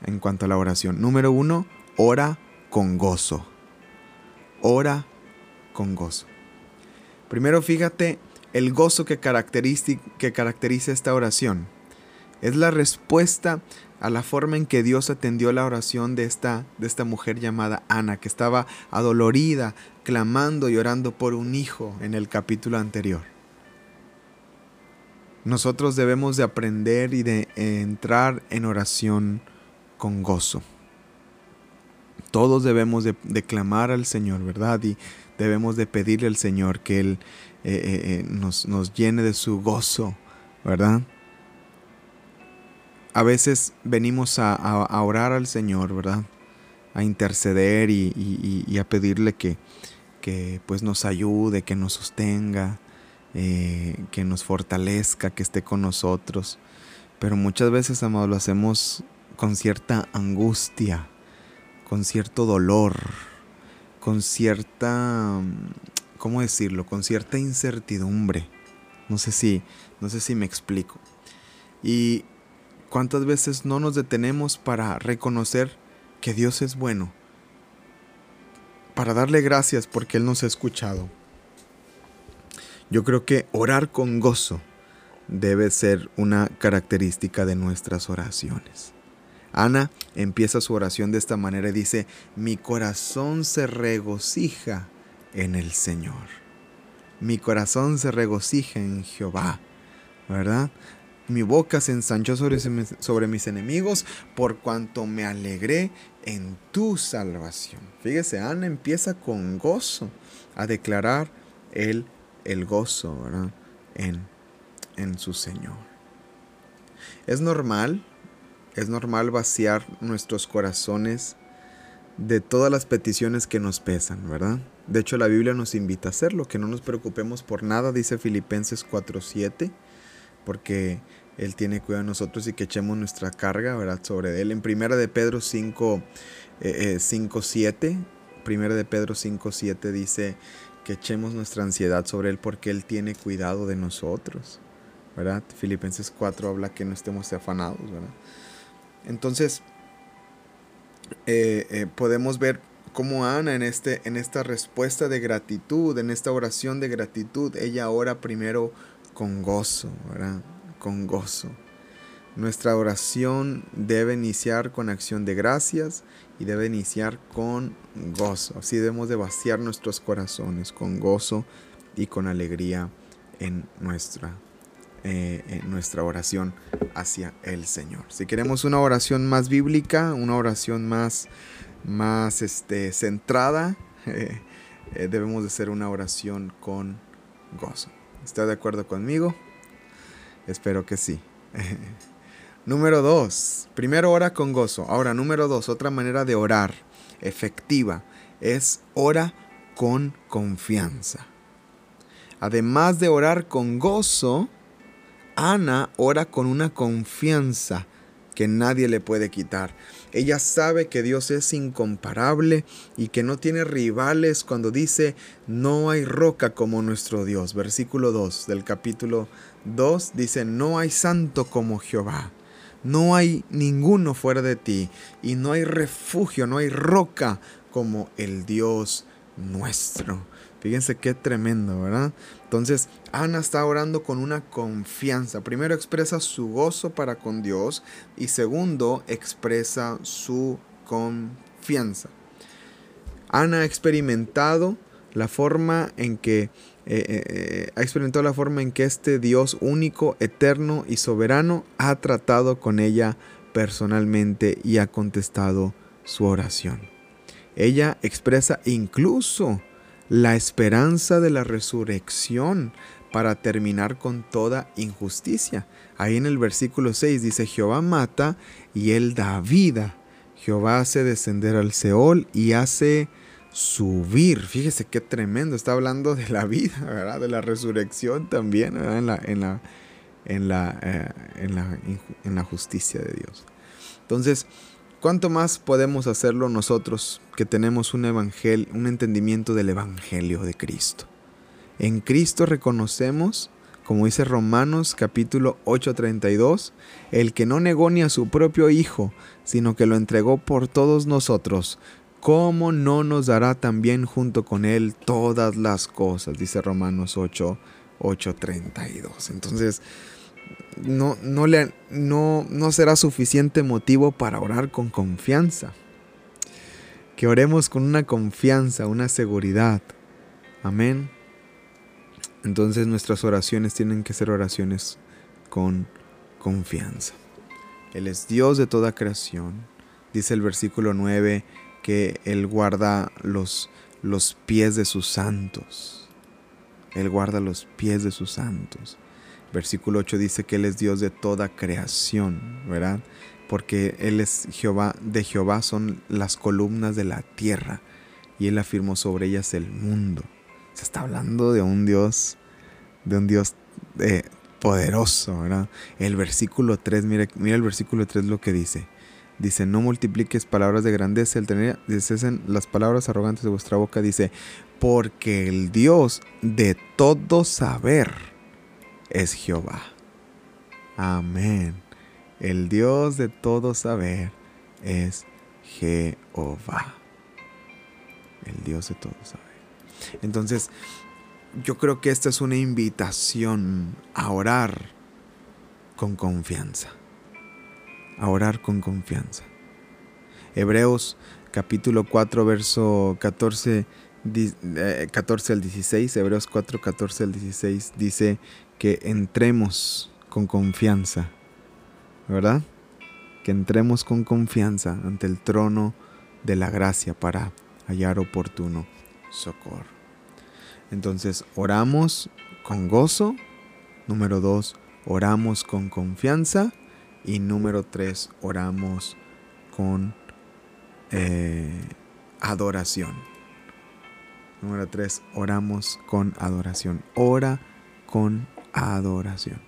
en 0.05 0.19
cuanto 0.19 0.45
a 0.45 0.47
la 0.47 0.57
oración? 0.57 1.01
Número 1.01 1.31
uno, 1.31 1.65
ora 1.95 2.37
con 2.69 2.97
gozo. 2.97 3.47
Ora 4.61 5.07
con 5.73 5.95
gozo. 5.95 6.27
Primero, 7.29 7.61
fíjate 7.61 8.19
el 8.53 8.73
gozo 8.73 9.05
que 9.05 9.19
que 9.19 10.33
caracteriza 10.33 10.91
esta 10.91 11.13
oración. 11.13 11.67
Es 12.41 12.55
la 12.55 12.71
respuesta 12.71 13.61
a 13.99 14.09
la 14.09 14.21
forma 14.21 14.57
en 14.57 14.65
que 14.65 14.83
Dios 14.83 15.09
atendió 15.09 15.51
la 15.51 15.65
oración 15.65 16.15
de 16.15 16.23
esta, 16.23 16.65
de 16.77 16.87
esta 16.87 17.03
mujer 17.03 17.39
llamada 17.39 17.83
Ana, 17.87 18.17
que 18.17 18.27
estaba 18.27 18.67
adolorida, 18.91 19.73
clamando 20.03 20.69
y 20.69 20.77
orando 20.77 21.11
por 21.11 21.33
un 21.33 21.55
hijo 21.55 21.95
en 22.01 22.13
el 22.13 22.29
capítulo 22.29 22.77
anterior. 22.77 23.21
Nosotros 25.45 25.95
debemos 25.95 26.37
de 26.37 26.43
aprender 26.43 27.13
y 27.13 27.23
de 27.23 27.47
entrar 27.55 28.43
en 28.49 28.65
oración 28.65 29.41
con 29.97 30.21
gozo. 30.21 30.61
Todos 32.31 32.63
debemos 32.63 33.03
de, 33.03 33.43
clamar 33.43 33.89
al 33.89 34.05
Señor, 34.05 34.43
¿verdad? 34.43 34.83
Y 34.83 34.97
debemos 35.37 35.75
de 35.75 35.87
pedirle 35.87 36.27
al 36.27 36.35
Señor 36.35 36.81
que 36.81 36.99
Él 36.99 37.19
eh, 37.63 37.73
eh, 37.73 38.01
eh, 38.03 38.25
nos, 38.29 38.67
nos 38.67 38.93
llene 38.93 39.23
de 39.23 39.33
su 39.33 39.61
gozo, 39.61 40.15
¿verdad? 40.63 41.01
A 43.17 43.23
veces 43.23 43.73
venimos 43.83 44.37
a, 44.37 45.01
orar 45.01 45.31
al 45.31 45.47
Señor, 45.47 45.95
¿verdad? 45.95 46.23
A 46.93 47.01
interceder 47.01 47.89
y 47.89 48.77
a 48.77 48.87
pedirle 48.87 49.33
que, 49.33 49.57
que 50.27 50.59
pues 50.65 50.83
nos 50.83 51.05
ayude, 51.05 51.61
que 51.61 51.77
nos 51.77 51.93
sostenga, 51.93 52.79
eh, 53.33 53.95
que 54.11 54.25
nos 54.25 54.43
fortalezca, 54.43 55.29
que 55.29 55.41
esté 55.41 55.63
con 55.63 55.81
nosotros. 55.81 56.59
Pero 57.17 57.37
muchas 57.37 57.71
veces, 57.71 58.03
amados, 58.03 58.27
lo 58.27 58.35
hacemos 58.35 59.05
con 59.37 59.55
cierta 59.55 60.09
angustia, 60.11 61.07
con 61.87 62.03
cierto 62.03 62.45
dolor, 62.45 62.95
con 64.01 64.21
cierta, 64.21 65.41
¿cómo 66.17 66.41
decirlo? 66.41 66.85
Con 66.85 67.03
cierta 67.03 67.39
incertidumbre. 67.39 68.49
No 69.07 69.17
sé 69.17 69.31
si, 69.31 69.63
no 70.01 70.09
sé 70.09 70.19
si 70.19 70.35
me 70.35 70.45
explico. 70.45 70.99
Y 71.81 72.25
cuántas 72.89 73.25
veces 73.25 73.65
no 73.65 73.79
nos 73.79 73.95
detenemos 73.95 74.57
para 74.57 74.99
reconocer 74.99 75.71
que 76.21 76.33
Dios 76.33 76.61
es 76.61 76.75
bueno, 76.75 77.13
para 78.95 79.13
darle 79.13 79.41
gracias 79.41 79.87
porque 79.87 80.17
Él 80.17 80.25
nos 80.25 80.43
ha 80.43 80.47
escuchado. 80.47 81.09
Yo 82.89 83.03
creo 83.03 83.25
que 83.25 83.47
orar 83.51 83.91
con 83.91 84.19
gozo 84.19 84.61
debe 85.27 85.69
ser 85.71 86.09
una 86.15 86.47
característica 86.47 87.45
de 87.45 87.55
nuestras 87.55 88.09
oraciones. 88.09 88.93
Ana 89.51 89.91
empieza 90.15 90.61
su 90.61 90.73
oración 90.73 91.11
de 91.11 91.17
esta 91.17 91.37
manera 91.37 91.69
y 91.69 91.73
dice, 91.73 92.07
mi 92.35 92.57
corazón 92.57 93.43
se 93.43 93.67
regocija 93.67 94.87
en 95.33 95.55
el 95.55 95.71
Señor. 95.71 96.27
Mi 97.19 97.37
corazón 97.37 97.97
se 97.97 98.11
regocija 98.11 98.79
en 98.79 99.03
Jehová, 99.03 99.59
¿verdad? 100.29 100.69
Mi 101.27 101.41
boca 101.41 101.81
se 101.81 101.91
ensanchó 101.91 102.37
sobre, 102.37 102.59
sobre 102.59 103.27
mis 103.27 103.47
enemigos 103.47 104.05
por 104.35 104.59
cuanto 104.59 105.05
me 105.05 105.25
alegré 105.25 105.91
en 106.23 106.57
tu 106.71 106.97
salvación. 106.97 107.81
Fíjese, 108.01 108.39
Ana 108.39 108.65
empieza 108.65 109.13
con 109.13 109.57
gozo 109.57 110.09
a 110.55 110.67
declarar 110.67 111.29
el, 111.73 112.05
el 112.45 112.65
gozo 112.65 113.17
En, 113.95 114.25
en 114.95 115.19
su 115.19 115.33
Señor. 115.33 115.75
Es 117.25 117.41
normal, 117.41 118.05
es 118.75 118.87
normal 118.87 119.31
vaciar 119.31 119.85
nuestros 120.01 120.47
corazones 120.47 121.35
de 122.17 122.39
todas 122.41 122.71
las 122.71 122.85
peticiones 122.85 123.47
que 123.47 123.59
nos 123.59 123.79
pesan, 123.79 124.29
¿verdad? 124.29 124.59
De 124.87 125.01
hecho, 125.01 125.17
la 125.17 125.27
Biblia 125.27 125.53
nos 125.53 125.75
invita 125.75 126.09
a 126.09 126.11
hacerlo, 126.11 126.45
que 126.45 126.57
no 126.57 126.67
nos 126.67 126.81
preocupemos 126.81 127.43
por 127.43 127.63
nada, 127.63 127.91
dice 127.91 128.17
Filipenses 128.17 128.85
4:7 128.89 129.71
porque 130.47 131.01
Él 131.37 131.57
tiene 131.57 131.81
cuidado 131.81 132.03
de 132.03 132.07
nosotros 132.07 132.47
y 132.47 132.53
que 132.53 132.63
echemos 132.63 132.95
nuestra 132.97 133.31
carga. 133.31 133.77
Sobre 134.01 134.39
Él. 134.39 134.53
En 134.53 134.61
primera 134.61 134.95
de 134.95 135.09
Pedro 135.09 135.41
5, 135.41 136.01
5 136.99 137.41
7, 137.41 137.97
primera 138.45 138.73
de 138.73 138.85
Pedro 138.85 139.13
5, 139.13 139.51
7 139.51 139.91
dice 139.91 140.37
que 140.85 140.93
echemos 140.93 141.33
nuestra 141.33 141.63
ansiedad 141.63 142.05
sobre 142.05 142.29
Él 142.29 142.37
porque 142.37 142.69
Él 142.69 142.85
tiene 142.85 143.13
cuidado 143.13 143.67
de 143.67 143.75
nosotros, 143.75 144.61
¿verdad? 145.17 145.43
Filipenses 145.53 146.13
4 146.17 146.47
habla 146.47 146.69
que 146.69 146.85
no 146.85 146.93
estemos 146.93 147.33
afanados, 147.33 147.91
¿verdad? 147.91 148.13
Entonces, 149.05 149.63
eh, 151.25 151.67
eh, 151.71 151.87
podemos 151.93 152.39
ver 152.39 152.61
cómo 152.93 153.25
Ana 153.25 153.53
en, 153.53 153.63
este, 153.63 154.01
en 154.05 154.15
esta 154.15 154.43
respuesta 154.43 155.09
de 155.09 155.19
gratitud, 155.19 155.97
en 155.97 156.09
esta 156.09 156.31
oración 156.31 156.79
de 156.79 156.87
gratitud, 156.87 157.53
ella 157.57 157.89
ora 157.89 158.21
primero 158.21 158.71
con 159.17 159.41
gozo, 159.41 159.89
¿verdad? 160.07 160.43
Con 160.77 161.07
gozo. 161.07 161.49
Nuestra 162.35 162.77
oración 162.77 163.65
debe 163.71 164.13
iniciar 164.13 164.71
con 164.71 164.89
acción 164.89 165.25
de 165.25 165.33
gracias 165.33 166.03
y 166.37 166.45
debe 166.45 166.67
iniciar 166.67 167.17
con 167.33 167.75
gozo. 168.15 168.53
Así 168.59 168.77
debemos 168.77 169.09
de 169.09 169.15
vaciar 169.15 169.57
nuestros 169.57 169.99
corazones 169.99 170.71
con 170.71 170.99
gozo 170.99 171.45
y 171.95 172.05
con 172.05 172.27
alegría 172.27 172.91
en 173.39 173.67
nuestra 173.81 174.37
eh, 175.03 175.61
nuestra 175.65 176.03
oración 176.03 176.53
hacia 176.93 177.33
el 177.41 177.65
Señor. 177.65 178.05
Si 178.09 178.27
queremos 178.27 178.65
una 178.65 178.79
oración 178.79 179.25
más 179.25 179.49
bíblica, 179.49 180.13
una 180.13 180.35
oración 180.35 180.87
más, 180.87 181.27
más 181.83 182.43
este, 182.43 182.91
centrada, 182.91 183.77
eh, 184.05 184.41
debemos 185.09 185.43
de 185.43 185.49
ser 185.49 185.71
una 185.71 185.89
oración 185.89 186.53
con 186.59 186.99
gozo. 187.59 187.89
¿Está 188.23 188.45
de 188.45 188.53
acuerdo 188.53 188.87
conmigo? 188.87 189.35
Espero 190.47 190.85
que 190.85 190.97
sí. 190.97 191.19
número 192.65 193.01
dos, 193.01 193.69
primero 193.75 194.11
ora 194.11 194.33
con 194.33 194.53
gozo. 194.53 194.85
Ahora, 194.89 195.13
número 195.13 195.47
dos, 195.47 195.69
otra 195.69 195.89
manera 195.89 196.25
de 196.25 196.35
orar 196.35 196.73
efectiva 197.21 198.03
es 198.41 198.81
ora 198.93 199.33
con 199.75 200.13
confianza. 200.27 201.25
Además 202.39 202.99
de 202.99 203.09
orar 203.09 203.47
con 203.47 203.79
gozo, 203.79 204.49
Ana 205.35 205.91
ora 205.97 206.25
con 206.25 206.47
una 206.47 206.69
confianza 206.69 207.85
que 208.37 208.47
nadie 208.47 208.87
le 208.87 208.99
puede 208.99 209.31
quitar. 209.31 209.73
Ella 210.11 210.37
sabe 210.37 210.89
que 210.89 211.01
Dios 211.01 211.31
es 211.31 211.53
incomparable 211.53 212.65
y 212.95 213.07
que 213.07 213.23
no 213.23 213.37
tiene 213.37 213.63
rivales 213.63 214.43
cuando 214.43 214.69
dice, 214.69 215.15
no 215.47 215.89
hay 215.89 216.05
roca 216.05 216.53
como 216.53 216.83
nuestro 216.83 217.25
Dios. 217.25 217.55
Versículo 217.55 218.11
2 218.11 218.45
del 218.45 218.63
capítulo 218.63 219.27
2 219.65 220.11
dice, 220.13 220.45
no 220.45 220.77
hay 220.77 220.91
santo 220.91 221.45
como 221.45 221.79
Jehová. 221.79 222.31
No 222.83 223.15
hay 223.15 223.43
ninguno 223.49 224.13
fuera 224.13 224.43
de 224.43 224.55
ti 224.55 224.87
y 225.23 225.33
no 225.33 225.53
hay 225.53 225.63
refugio, 225.63 226.45
no 226.45 226.57
hay 226.57 226.69
roca 226.69 227.41
como 227.71 228.07
el 228.17 228.45
Dios 228.45 229.06
nuestro. 229.37 230.25
Fíjense 230.59 230.95
qué 230.95 231.13
tremendo, 231.13 231.81
¿verdad? 231.81 232.13
Entonces, 232.43 232.89
Ana 233.11 233.39
está 233.39 233.63
orando 233.65 234.03
con 234.03 234.17
una 234.17 234.41
confianza. 234.41 235.41
Primero 235.41 235.75
expresa 235.75 236.19
su 236.19 236.49
gozo 236.49 236.89
para 236.89 237.15
con 237.15 237.43
Dios 237.43 237.83
y 238.17 238.29
segundo 238.29 239.03
expresa 239.07 239.99
su 240.01 240.57
confianza. 240.85 242.09
Ana 243.29 243.57
ha 243.61 243.65
experimentado 243.65 244.77
la 245.13 245.27
forma 245.27 245.91
en 245.97 246.17
que 246.17 246.43
eh, 246.43 246.49
eh, 246.85 247.23
eh, 247.27 247.69
ha 247.75 247.81
experimentado 247.81 248.23
la 248.23 248.33
forma 248.33 248.61
en 248.61 248.71
que 248.71 248.83
este 248.83 249.19
Dios 249.19 249.57
único, 249.59 250.15
eterno 250.19 250.85
y 250.87 250.97
soberano 250.97 251.65
ha 251.77 251.95
tratado 251.97 252.59
con 252.59 252.79
ella 252.79 253.17
personalmente 253.53 254.57
y 254.63 254.77
ha 254.77 254.87
contestado 254.87 255.73
su 256.03 256.25
oración. 256.25 256.96
Ella 257.57 257.97
expresa 258.03 258.59
incluso 258.65 259.59
la 260.09 260.35
esperanza 260.35 261.19
de 261.19 261.31
la 261.31 261.43
resurrección 261.43 262.71
para 263.11 263.33
terminar 263.41 263.97
con 263.97 264.23
toda 264.29 264.69
injusticia. 264.75 265.65
Ahí 265.97 266.17
en 266.17 266.27
el 266.27 266.37
versículo 266.37 266.93
6 266.93 267.23
dice, 267.23 267.47
Jehová 267.47 267.81
mata 267.81 268.37
y 268.75 268.91
él 268.91 269.15
da 269.15 269.41
vida. 269.41 269.95
Jehová 270.35 270.79
hace 270.79 271.03
descender 271.03 271.55
al 271.55 271.71
Seol 271.71 272.27
y 272.31 272.51
hace 272.51 273.09
subir. 273.51 274.41
Fíjese 274.41 274.85
qué 274.85 275.01
tremendo. 275.01 275.55
Está 275.55 275.71
hablando 275.71 276.13
de 276.13 276.29
la 276.29 276.45
vida, 276.45 276.77
¿verdad? 276.85 277.19
De 277.19 277.27
la 277.27 277.41
resurrección 277.41 278.29
también, 278.29 278.77
En 278.77 279.07
la, 279.07 279.19
en 279.23 279.39
la, 279.39 279.61
en 280.25 280.47
la, 280.47 280.79
eh, 280.83 281.09
en 281.37 281.55
la, 281.55 281.79
en 282.23 282.35
la 282.35 282.43
justicia 282.43 283.01
de 283.01 283.13
Dios. 283.13 283.45
Entonces, 284.01 284.45
¿Cuánto 285.07 285.29
más 285.29 285.57
podemos 285.57 286.05
hacerlo 286.05 286.49
nosotros 286.49 287.21
que 287.37 287.45
tenemos 287.45 287.93
un 287.93 288.03
evangelio, 288.03 288.67
un 288.73 288.87
entendimiento 288.87 289.53
del 289.53 289.69
evangelio 289.69 290.41
de 290.41 290.53
Cristo? 290.53 291.05
En 291.79 292.01
Cristo 292.01 292.45
reconocemos, 292.45 293.49
como 293.85 294.03
dice 294.03 294.25
Romanos 294.25 294.95
capítulo 294.95 295.55
8:32, 295.63 296.73
el 297.13 297.31
que 297.31 297.45
no 297.45 297.61
negó 297.61 297.89
ni 297.89 298.01
a 298.01 298.09
su 298.09 298.27
propio 298.27 298.69
hijo, 298.69 299.13
sino 299.45 299.77
que 299.77 299.85
lo 299.85 299.95
entregó 299.95 300.39
por 300.39 300.67
todos 300.67 301.05
nosotros, 301.05 301.79
¿cómo 302.19 302.73
no 302.73 303.05
nos 303.05 303.27
dará 303.27 303.55
también 303.55 304.05
junto 304.05 304.43
con 304.43 304.65
él 304.65 304.93
todas 304.93 305.55
las 305.55 305.87
cosas? 305.87 306.37
Dice 306.37 306.61
Romanos 306.61 307.15
8 307.15 307.57
8:32. 307.99 309.29
Entonces, 309.29 309.81
no, 310.81 311.17
no, 311.21 311.47
le, 311.47 311.73
no, 311.89 312.45
no 312.49 312.71
será 312.71 312.95
suficiente 312.95 313.63
motivo 313.63 314.11
para 314.11 314.39
orar 314.39 314.71
con 314.71 314.89
confianza. 314.89 315.73
Que 317.15 317.27
oremos 317.27 317.69
con 317.69 317.83
una 317.83 318.03
confianza, 318.03 318.87
una 318.87 319.09
seguridad. 319.09 319.81
Amén. 320.63 321.09
Entonces 322.43 322.87
nuestras 322.87 323.23
oraciones 323.23 323.73
tienen 323.73 324.03
que 324.03 324.13
ser 324.13 324.29
oraciones 324.29 324.99
con 325.49 325.87
confianza. 326.39 327.13
Él 327.93 328.07
es 328.07 328.27
Dios 328.27 328.57
de 328.57 328.67
toda 328.67 328.93
creación. 328.93 329.65
Dice 330.13 330.33
el 330.33 330.41
versículo 330.41 330.93
9 330.93 331.43
que 331.81 332.19
Él 332.25 332.47
guarda 332.47 333.11
los, 333.21 333.69
los 334.01 334.37
pies 334.45 334.75
de 334.75 334.85
sus 334.85 335.07
santos. 335.07 336.07
Él 336.93 337.09
guarda 337.09 337.39
los 337.39 337.67
pies 337.75 338.03
de 338.03 338.11
sus 338.11 338.31
santos. 338.31 338.97
Versículo 339.53 339.99
8 339.99 340.17
dice 340.17 340.43
que 340.43 340.57
Él 340.57 340.65
es 340.65 340.77
Dios 340.77 340.99
de 340.99 341.09
toda 341.09 341.49
creación, 341.49 342.61
¿verdad? 342.67 342.99
Porque 343.47 343.95
Él 343.99 344.19
es 344.19 344.47
Jehová, 344.51 344.95
de 345.01 345.23
Jehová 345.23 345.61
son 345.61 346.01
las 346.09 346.37
columnas 346.37 346.95
de 346.95 347.05
la 347.05 347.21
tierra 347.21 347.81
y 348.39 348.47
Él 348.47 348.57
afirmó 348.57 348.95
sobre 348.95 349.27
ellas 349.27 349.53
el 349.53 349.69
mundo. 349.69 350.23
Se 350.73 350.83
está 350.83 351.01
hablando 351.01 351.53
de 351.53 351.61
un 351.61 351.85
Dios, 351.85 352.37
de 353.05 353.17
un 353.17 353.27
Dios 353.27 353.55
eh, 353.99 354.23
poderoso, 354.59 355.41
¿verdad? 355.41 355.69
El 355.99 356.15
versículo 356.15 356.77
3, 356.77 357.05
mira, 357.05 357.27
el 357.55 357.61
versículo 357.61 358.05
3 358.05 358.25
lo 358.25 358.39
que 358.39 358.53
dice. 358.53 358.87
Dice, 359.39 359.67
no 359.67 359.81
multipliques 359.81 360.45
palabras 360.45 360.83
de 360.83 360.91
grandeza, 360.91 361.37
el 361.37 361.45
tener, 361.45 361.77
cesen 361.99 362.41
las 362.47 362.65
palabras 362.65 363.07
arrogantes 363.07 363.43
de 363.43 363.49
vuestra 363.49 363.77
boca, 363.77 364.01
dice, 364.01 364.31
porque 364.79 365.47
el 365.47 365.71
Dios 365.71 366.21
de 366.41 366.75
todo 366.95 367.43
saber, 367.43 368.11
es 369.09 369.33
Jehová. 369.33 369.81
Amén. 370.97 371.81
El 372.39 372.69
Dios 372.69 373.17
de 373.17 373.29
todo 373.29 373.73
saber 373.73 374.31
es 374.83 375.25
Jehová. 375.63 376.95
El 378.45 378.63
Dios 378.63 378.89
de 378.89 378.95
todo 378.95 379.15
saber. 379.23 379.45
Entonces, 380.21 380.69
yo 381.63 381.77
creo 381.77 382.01
que 382.01 382.09
esta 382.09 382.29
es 382.29 382.41
una 382.41 382.55
invitación 382.55 383.95
a 384.13 384.31
orar 384.31 384.91
con 385.95 386.15
confianza. 386.15 386.89
A 388.19 388.29
orar 388.29 388.61
con 388.61 388.81
confianza. 388.81 389.43
Hebreos 390.55 391.17
capítulo 391.51 392.03
4, 392.03 392.45
verso 392.45 393.17
14, 393.19 393.85
14 395.11 395.53
eh, 395.53 395.55
al 395.55 395.61
16, 395.61 396.17
Hebreos 396.17 396.47
4, 396.47 396.81
14 396.81 397.23
al 397.23 397.31
16 397.31 397.93
dice, 397.97 398.39
que 398.77 398.99
entremos 399.03 400.11
con 400.29 400.47
confianza, 400.47 401.29
¿verdad? 402.27 402.61
Que 403.43 403.51
entremos 403.51 404.03
con 404.03 404.23
confianza 404.23 404.91
ante 405.03 405.25
el 405.25 405.39
trono 405.39 405.93
de 406.43 406.55
la 406.55 406.69
gracia 406.69 407.13
para 407.13 407.51
hallar 407.87 408.19
oportuno 408.19 408.85
socorro. 409.31 409.97
Entonces, 410.91 411.43
oramos 411.55 412.29
con 412.63 412.87
gozo. 412.87 413.35
Número 414.07 414.39
dos, 414.39 414.75
oramos 415.05 415.63
con 415.63 415.89
confianza. 415.89 416.71
Y 417.25 417.39
número 417.39 417.83
tres, 417.83 418.29
oramos 418.41 419.17
con 419.75 420.13
eh, 421.11 421.81
adoración. 422.39 423.15
Número 424.61 424.87
tres, 424.87 425.21
oramos 425.35 425.99
con 426.07 426.33
adoración. 426.39 427.03
Ora 427.15 427.59
con 428.05 428.47
adoración. 428.73 429.61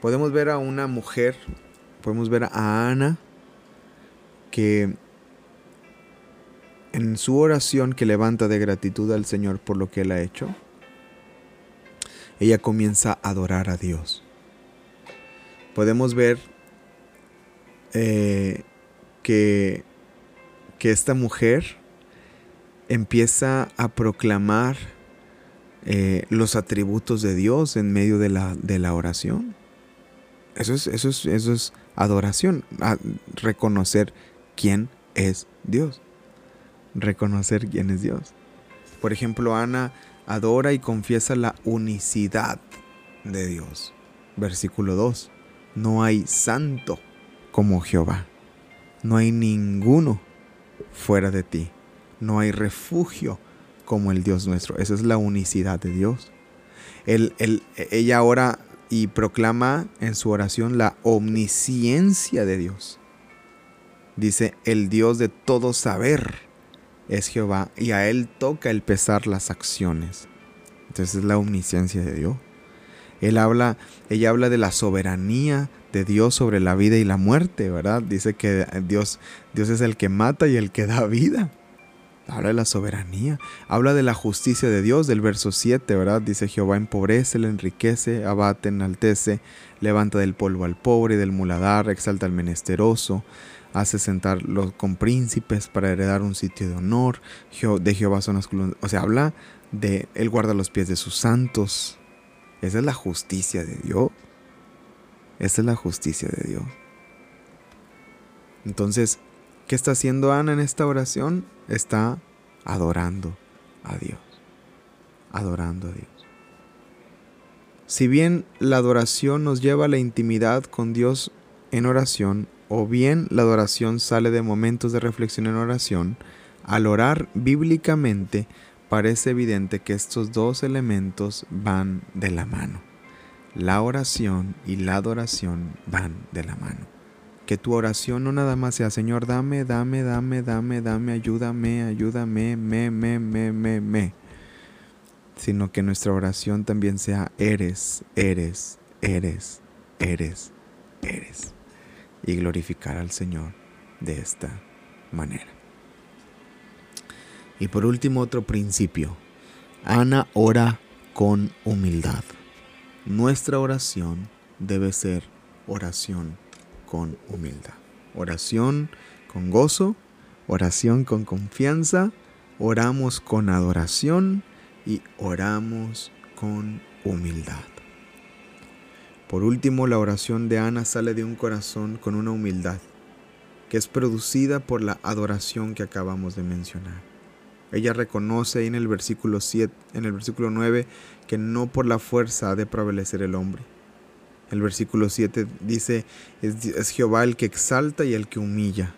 Podemos 0.00 0.30
ver 0.32 0.50
a 0.50 0.58
una 0.58 0.86
mujer, 0.86 1.36
podemos 2.02 2.28
ver 2.28 2.44
a 2.44 2.90
Ana, 2.90 3.18
que 4.50 4.94
en 6.92 7.16
su 7.18 7.38
oración 7.38 7.92
que 7.92 8.06
levanta 8.06 8.48
de 8.48 8.58
gratitud 8.58 9.12
al 9.12 9.24
Señor 9.24 9.58
por 9.58 9.76
lo 9.76 9.90
que 9.90 10.02
Él 10.02 10.12
ha 10.12 10.20
hecho, 10.20 10.54
ella 12.40 12.58
comienza 12.58 13.18
a 13.22 13.30
adorar 13.30 13.68
a 13.70 13.76
Dios. 13.76 14.22
Podemos 15.74 16.14
ver 16.14 16.38
eh, 17.92 18.62
que, 19.22 19.84
que 20.78 20.90
esta 20.90 21.14
mujer 21.14 21.76
empieza 22.88 23.68
a 23.76 23.88
proclamar 23.88 24.76
eh, 25.84 26.24
los 26.30 26.56
atributos 26.56 27.22
de 27.22 27.34
Dios 27.34 27.76
en 27.76 27.92
medio 27.92 28.18
de 28.18 28.28
la, 28.28 28.56
de 28.56 28.78
la 28.78 28.94
oración. 28.94 29.54
Eso 30.54 30.74
es, 30.74 30.86
eso 30.86 31.08
es, 31.08 31.26
eso 31.26 31.52
es 31.52 31.72
adoración, 31.96 32.64
reconocer 33.34 34.12
quién 34.56 34.88
es 35.14 35.46
Dios. 35.64 36.00
Reconocer 36.94 37.68
quién 37.68 37.90
es 37.90 38.02
Dios. 38.02 38.32
Por 39.00 39.12
ejemplo, 39.12 39.54
Ana 39.54 39.92
adora 40.26 40.72
y 40.72 40.78
confiesa 40.78 41.36
la 41.36 41.54
unicidad 41.64 42.58
de 43.24 43.46
Dios. 43.46 43.92
Versículo 44.36 44.94
2. 44.96 45.30
No 45.74 46.02
hay 46.02 46.26
santo 46.26 46.98
como 47.52 47.80
Jehová. 47.80 48.26
No 49.02 49.18
hay 49.18 49.30
ninguno 49.30 50.20
fuera 50.96 51.30
de 51.30 51.42
ti. 51.42 51.70
No 52.20 52.40
hay 52.40 52.50
refugio 52.50 53.38
como 53.84 54.10
el 54.10 54.24
Dios 54.24 54.46
nuestro. 54.46 54.78
Esa 54.78 54.94
es 54.94 55.02
la 55.02 55.16
unicidad 55.16 55.78
de 55.78 55.90
Dios. 55.90 56.32
ella 57.06 58.22
ora 58.22 58.58
y 58.88 59.08
proclama 59.08 59.86
en 60.00 60.14
su 60.14 60.30
oración 60.30 60.78
la 60.78 60.96
omnisciencia 61.02 62.44
de 62.44 62.56
Dios. 62.56 62.98
Dice, 64.16 64.54
el 64.64 64.88
Dios 64.88 65.18
de 65.18 65.28
todo 65.28 65.72
saber 65.72 66.46
es 67.08 67.28
Jehová 67.28 67.70
y 67.76 67.90
a 67.90 68.08
Él 68.08 68.28
toca 68.28 68.70
el 68.70 68.82
pesar 68.82 69.26
las 69.26 69.50
acciones. 69.50 70.28
Entonces 70.88 71.16
es 71.16 71.24
la 71.24 71.38
omnisciencia 71.38 72.02
de 72.02 72.14
Dios. 72.14 72.36
Él 73.20 73.38
habla, 73.38 73.76
ella 74.10 74.30
habla 74.30 74.48
de 74.48 74.58
la 74.58 74.72
soberanía 74.72 75.70
de 75.92 76.04
Dios 76.04 76.34
sobre 76.34 76.60
la 76.60 76.74
vida 76.74 76.96
y 76.96 77.04
la 77.04 77.16
muerte, 77.16 77.70
¿verdad? 77.70 78.02
Dice 78.02 78.34
que 78.34 78.66
Dios, 78.86 79.18
Dios 79.54 79.68
es 79.68 79.80
el 79.80 79.96
que 79.96 80.08
mata 80.08 80.46
y 80.46 80.56
el 80.56 80.70
que 80.70 80.86
da 80.86 81.06
vida. 81.06 81.50
Habla 82.28 82.48
de 82.48 82.54
la 82.54 82.64
soberanía, 82.64 83.38
habla 83.68 83.94
de 83.94 84.02
la 84.02 84.12
justicia 84.12 84.68
de 84.68 84.82
Dios 84.82 85.06
del 85.06 85.20
verso 85.20 85.52
7, 85.52 85.94
¿verdad? 85.94 86.20
Dice 86.20 86.48
Jehová 86.48 86.76
empobrece, 86.76 87.38
le 87.38 87.48
enriquece, 87.48 88.24
abate, 88.24 88.68
enaltece, 88.68 89.40
levanta 89.80 90.18
del 90.18 90.34
polvo 90.34 90.64
al 90.64 90.76
pobre, 90.76 91.16
del 91.16 91.30
muladar, 91.30 91.88
exalta 91.88 92.26
al 92.26 92.32
menesteroso, 92.32 93.22
hace 93.74 94.00
sentar 94.00 94.42
los, 94.42 94.72
con 94.72 94.96
príncipes 94.96 95.68
para 95.68 95.90
heredar 95.90 96.22
un 96.22 96.34
sitio 96.34 96.68
de 96.68 96.74
honor, 96.74 97.20
de 97.80 97.94
Jehová 97.94 98.20
son 98.20 98.34
las 98.34 98.48
columnas, 98.48 98.76
o 98.80 98.88
sea, 98.88 99.02
habla 99.02 99.32
de 99.70 100.08
Él 100.14 100.28
guarda 100.28 100.52
los 100.52 100.70
pies 100.70 100.88
de 100.88 100.96
sus 100.96 101.14
santos. 101.14 101.96
Esa 102.62 102.78
es 102.78 102.84
la 102.84 102.94
justicia 102.94 103.64
de 103.64 103.76
Dios. 103.76 104.10
Esa 105.38 105.60
es 105.60 105.66
la 105.66 105.76
justicia 105.76 106.28
de 106.28 106.48
Dios. 106.48 106.62
Entonces, 108.64 109.18
¿qué 109.66 109.74
está 109.74 109.92
haciendo 109.92 110.32
Ana 110.32 110.52
en 110.52 110.60
esta 110.60 110.86
oración? 110.86 111.44
Está 111.68 112.18
adorando 112.64 113.36
a 113.84 113.96
Dios. 113.96 114.18
Adorando 115.32 115.88
a 115.88 115.92
Dios. 115.92 116.08
Si 117.86 118.08
bien 118.08 118.44
la 118.58 118.78
adoración 118.78 119.44
nos 119.44 119.60
lleva 119.60 119.84
a 119.84 119.88
la 119.88 119.98
intimidad 119.98 120.64
con 120.64 120.92
Dios 120.92 121.30
en 121.70 121.86
oración, 121.86 122.48
o 122.68 122.86
bien 122.86 123.28
la 123.30 123.42
adoración 123.42 124.00
sale 124.00 124.32
de 124.32 124.42
momentos 124.42 124.90
de 124.90 124.98
reflexión 124.98 125.46
en 125.46 125.54
oración, 125.54 126.16
al 126.64 126.86
orar 126.88 127.28
bíblicamente 127.34 128.48
parece 128.88 129.30
evidente 129.30 129.80
que 129.80 129.92
estos 129.92 130.32
dos 130.32 130.62
elementos 130.62 131.46
van 131.50 132.02
de 132.14 132.30
la 132.30 132.46
mano. 132.46 132.82
La 133.54 133.80
oración 133.80 134.54
y 134.66 134.76
la 134.76 134.96
adoración 134.96 135.76
van 135.86 136.26
de 136.32 136.44
la 136.44 136.56
mano. 136.56 136.86
Que 137.46 137.56
tu 137.56 137.74
oración 137.74 138.24
no 138.24 138.32
nada 138.32 138.56
más 138.56 138.74
sea, 138.74 138.90
Señor, 138.90 139.26
dame, 139.26 139.64
dame, 139.64 140.02
dame, 140.02 140.42
dame, 140.42 140.82
dame, 140.82 141.12
ayúdame, 141.12 141.84
ayúdame, 141.84 142.56
me, 142.56 142.90
me, 142.90 143.18
me, 143.18 143.52
me, 143.52 143.80
me. 143.80 144.14
Sino 145.36 145.70
que 145.70 145.82
nuestra 145.82 146.12
oración 146.12 146.64
también 146.64 146.98
sea, 146.98 147.30
eres, 147.38 148.04
eres, 148.16 148.78
eres, 149.00 149.62
eres, 149.98 150.52
eres. 151.02 151.54
Y 152.24 152.36
glorificar 152.36 152.96
al 152.96 153.10
Señor 153.10 153.54
de 154.00 154.18
esta 154.18 154.60
manera. 155.12 155.55
Y 157.58 157.68
por 157.68 157.86
último, 157.86 158.20
otro 158.20 158.42
principio. 158.42 159.16
Ana 159.84 160.26
ora 160.34 160.80
con 161.14 161.52
humildad. 161.64 162.24
Nuestra 163.06 163.58
oración 163.58 164.28
debe 164.58 164.92
ser 164.92 165.22
oración 165.66 166.36
con 166.86 167.16
humildad. 167.28 167.74
Oración 168.14 168.90
con 169.32 169.50
gozo, 169.50 169.96
oración 170.46 171.04
con 171.04 171.24
confianza, 171.24 172.12
oramos 172.58 173.20
con 173.20 173.48
adoración 173.48 174.42
y 174.84 175.02
oramos 175.18 176.10
con 176.34 176.82
humildad. 177.04 177.64
Por 179.28 179.42
último, 179.42 179.86
la 179.86 179.98
oración 179.98 180.48
de 180.48 180.58
Ana 180.58 180.84
sale 180.84 181.14
de 181.14 181.24
un 181.24 181.34
corazón 181.34 181.96
con 181.96 182.14
una 182.14 182.30
humildad 182.30 182.78
que 183.68 183.76
es 183.76 183.88
producida 183.88 184.60
por 184.60 184.82
la 184.82 184.98
adoración 185.02 185.74
que 185.74 185.82
acabamos 185.82 186.36
de 186.36 186.44
mencionar. 186.44 187.15
Ella 187.72 187.92
reconoce 187.92 188.66
en 188.66 188.74
el 188.74 188.88
versículo 188.88 189.40
7, 189.40 189.72
en 189.94 190.04
el 190.04 190.12
versículo 190.12 190.50
9, 190.50 190.86
que 191.26 191.38
no 191.38 191.66
por 191.66 191.86
la 191.86 191.98
fuerza 191.98 192.50
ha 192.50 192.56
de 192.56 192.66
prevalecer 192.66 193.22
el 193.22 193.34
hombre. 193.34 193.62
El 194.50 194.62
versículo 194.62 195.08
7 195.08 195.46
dice, 195.60 196.04
es, 196.42 196.90
Jehová 196.90 197.24
el 197.24 197.36
que 197.36 197.46
exalta 197.46 198.04
y 198.04 198.14
el 198.14 198.28
que 198.28 198.38
humilla. 198.38 198.94